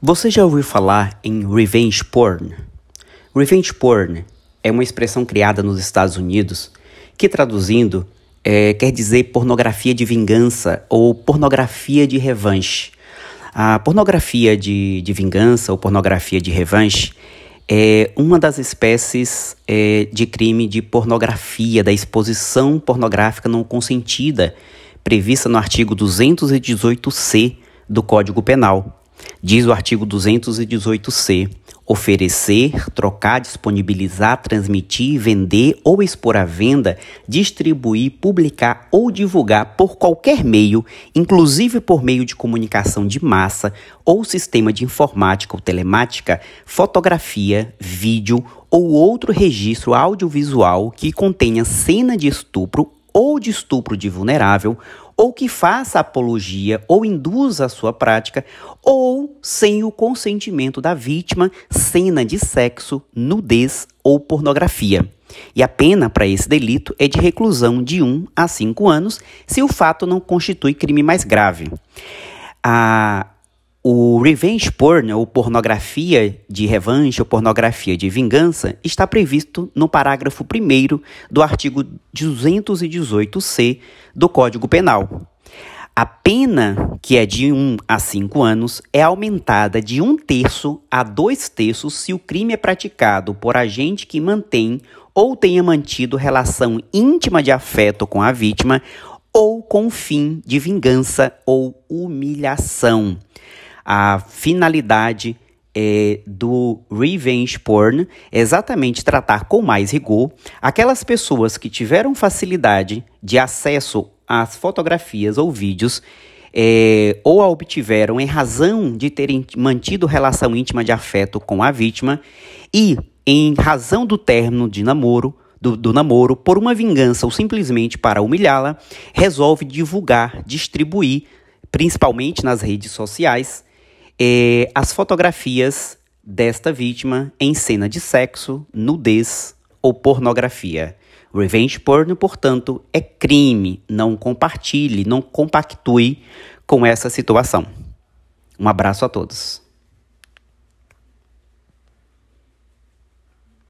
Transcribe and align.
Você 0.00 0.30
já 0.30 0.44
ouviu 0.44 0.62
falar 0.62 1.18
em 1.24 1.44
revenge 1.52 2.04
porn? 2.04 2.54
Revenge 3.34 3.74
porn 3.74 4.24
é 4.62 4.70
uma 4.70 4.84
expressão 4.84 5.24
criada 5.24 5.60
nos 5.60 5.76
Estados 5.80 6.16
Unidos 6.16 6.70
que, 7.16 7.28
traduzindo, 7.28 8.06
é, 8.44 8.74
quer 8.74 8.92
dizer 8.92 9.24
pornografia 9.32 9.92
de 9.92 10.04
vingança 10.04 10.84
ou 10.88 11.12
pornografia 11.12 12.06
de 12.06 12.16
revanche. 12.16 12.92
A 13.52 13.80
pornografia 13.80 14.56
de, 14.56 15.02
de 15.02 15.12
vingança 15.12 15.72
ou 15.72 15.78
pornografia 15.78 16.40
de 16.40 16.52
revanche 16.52 17.12
é 17.68 18.12
uma 18.14 18.38
das 18.38 18.56
espécies 18.56 19.56
é, 19.66 20.06
de 20.12 20.26
crime 20.26 20.68
de 20.68 20.80
pornografia, 20.80 21.82
da 21.82 21.90
exposição 21.90 22.78
pornográfica 22.78 23.48
não 23.48 23.64
consentida, 23.64 24.54
prevista 25.02 25.48
no 25.48 25.58
artigo 25.58 25.96
218-C 25.96 27.56
do 27.88 28.00
Código 28.00 28.40
Penal. 28.44 28.94
Diz 29.42 29.66
o 29.66 29.72
artigo 29.72 30.06
218-C: 30.06 31.48
oferecer, 31.86 32.90
trocar, 32.90 33.40
disponibilizar, 33.40 34.42
transmitir, 34.42 35.18
vender 35.18 35.80
ou 35.82 36.02
expor 36.02 36.36
à 36.36 36.44
venda, 36.44 36.98
distribuir, 37.26 38.12
publicar 38.20 38.88
ou 38.90 39.10
divulgar 39.10 39.74
por 39.76 39.96
qualquer 39.96 40.44
meio, 40.44 40.84
inclusive 41.14 41.80
por 41.80 42.02
meio 42.02 42.26
de 42.26 42.36
comunicação 42.36 43.06
de 43.06 43.24
massa 43.24 43.72
ou 44.04 44.22
sistema 44.22 44.70
de 44.70 44.84
informática 44.84 45.56
ou 45.56 45.60
telemática, 45.60 46.40
fotografia, 46.66 47.74
vídeo 47.80 48.44
ou 48.70 48.90
outro 48.90 49.32
registro 49.32 49.94
audiovisual 49.94 50.90
que 50.90 51.10
contenha 51.10 51.64
cena 51.64 52.18
de 52.18 52.28
estupro 52.28 52.92
ou 53.14 53.40
de 53.40 53.48
estupro 53.48 53.96
de 53.96 54.10
vulnerável 54.10 54.76
ou 55.18 55.32
que 55.32 55.48
faça 55.48 55.98
apologia 55.98 56.80
ou 56.86 57.04
induza 57.04 57.64
a 57.64 57.68
sua 57.68 57.92
prática, 57.92 58.44
ou 58.80 59.36
sem 59.42 59.82
o 59.82 59.90
consentimento 59.90 60.80
da 60.80 60.94
vítima, 60.94 61.50
cena 61.68 62.24
de 62.24 62.38
sexo, 62.38 63.02
nudez 63.12 63.88
ou 64.04 64.20
pornografia. 64.20 65.10
E 65.56 65.62
a 65.62 65.68
pena 65.68 66.08
para 66.08 66.26
esse 66.26 66.48
delito 66.48 66.94
é 67.00 67.08
de 67.08 67.18
reclusão 67.18 67.82
de 67.82 68.00
1 68.00 68.28
a 68.34 68.46
5 68.46 68.88
anos, 68.88 69.20
se 69.44 69.60
o 69.60 69.66
fato 69.66 70.06
não 70.06 70.20
constitui 70.20 70.72
crime 70.72 71.02
mais 71.02 71.24
grave. 71.24 71.68
A 72.62 73.26
o 73.90 74.20
revenge 74.20 74.70
porn, 74.70 75.10
ou 75.14 75.26
pornografia 75.26 76.38
de 76.46 76.66
revanche 76.66 77.22
ou 77.22 77.24
pornografia 77.24 77.96
de 77.96 78.10
vingança, 78.10 78.76
está 78.84 79.06
previsto 79.06 79.72
no 79.74 79.88
parágrafo 79.88 80.44
1 80.44 81.00
do 81.30 81.42
artigo 81.42 81.82
218-C 82.14 83.78
do 84.14 84.28
Código 84.28 84.68
Penal. 84.68 85.26
A 85.96 86.04
pena, 86.04 86.98
que 87.00 87.16
é 87.16 87.24
de 87.24 87.50
1 87.50 87.78
a 87.88 87.98
5 87.98 88.42
anos, 88.42 88.82
é 88.92 89.00
aumentada 89.00 89.80
de 89.80 90.02
um 90.02 90.18
terço 90.18 90.82
a 90.90 91.02
dois 91.02 91.48
terços 91.48 91.94
se 91.94 92.12
o 92.12 92.18
crime 92.18 92.52
é 92.52 92.58
praticado 92.58 93.32
por 93.32 93.56
agente 93.56 94.06
que 94.06 94.20
mantém 94.20 94.82
ou 95.14 95.34
tenha 95.34 95.62
mantido 95.62 96.18
relação 96.18 96.78
íntima 96.92 97.42
de 97.42 97.50
afeto 97.50 98.06
com 98.06 98.20
a 98.20 98.32
vítima 98.32 98.82
ou 99.32 99.62
com 99.62 99.88
fim 99.88 100.42
de 100.44 100.58
vingança 100.58 101.32
ou 101.46 101.82
humilhação 101.88 103.16
a 103.90 104.18
finalidade 104.18 105.34
é, 105.74 106.20
do 106.26 106.78
revenge 106.92 107.58
porn 107.58 108.06
é 108.30 108.38
exatamente 108.38 109.02
tratar 109.02 109.46
com 109.46 109.62
mais 109.62 109.90
rigor 109.92 110.30
aquelas 110.60 111.02
pessoas 111.02 111.56
que 111.56 111.70
tiveram 111.70 112.14
facilidade 112.14 113.02
de 113.22 113.38
acesso 113.38 114.10
às 114.28 114.56
fotografias 114.56 115.38
ou 115.38 115.50
vídeos 115.50 116.02
é, 116.52 117.18
ou 117.24 117.40
a 117.40 117.48
obtiveram 117.48 118.20
em 118.20 118.26
razão 118.26 118.94
de 118.94 119.08
terem 119.08 119.46
mantido 119.56 120.06
relação 120.06 120.54
íntima 120.54 120.84
de 120.84 120.92
afeto 120.92 121.40
com 121.40 121.62
a 121.62 121.70
vítima 121.70 122.20
e 122.74 122.94
em 123.26 123.54
razão 123.54 124.04
do 124.04 124.18
término 124.18 124.68
de 124.68 124.82
namoro 124.82 125.34
do, 125.58 125.74
do, 125.78 125.94
namoro 125.94 126.36
por 126.36 126.58
uma 126.58 126.74
vingança 126.74 127.24
ou 127.24 127.32
simplesmente 127.32 127.96
para 127.96 128.20
humilhá-la, 128.20 128.76
resolve 129.14 129.64
divulgar, 129.64 130.42
distribuir, 130.44 131.22
principalmente 131.72 132.44
nas 132.44 132.60
redes 132.60 132.92
sociais, 132.92 133.64
é, 134.18 134.70
as 134.74 134.92
fotografias 134.92 135.98
desta 136.22 136.72
vítima 136.72 137.32
em 137.38 137.54
cena 137.54 137.88
de 137.88 138.00
sexo, 138.00 138.66
nudez 138.72 139.54
ou 139.80 139.94
pornografia. 139.94 140.96
Revenge 141.34 141.78
porn, 141.78 142.14
portanto, 142.14 142.82
é 142.92 143.00
crime. 143.00 143.82
Não 143.88 144.16
compartilhe, 144.16 145.04
não 145.04 145.22
compactue 145.22 146.22
com 146.66 146.84
essa 146.84 147.08
situação. 147.08 147.66
Um 148.58 148.68
abraço 148.68 149.04
a 149.04 149.08
todos. 149.08 149.62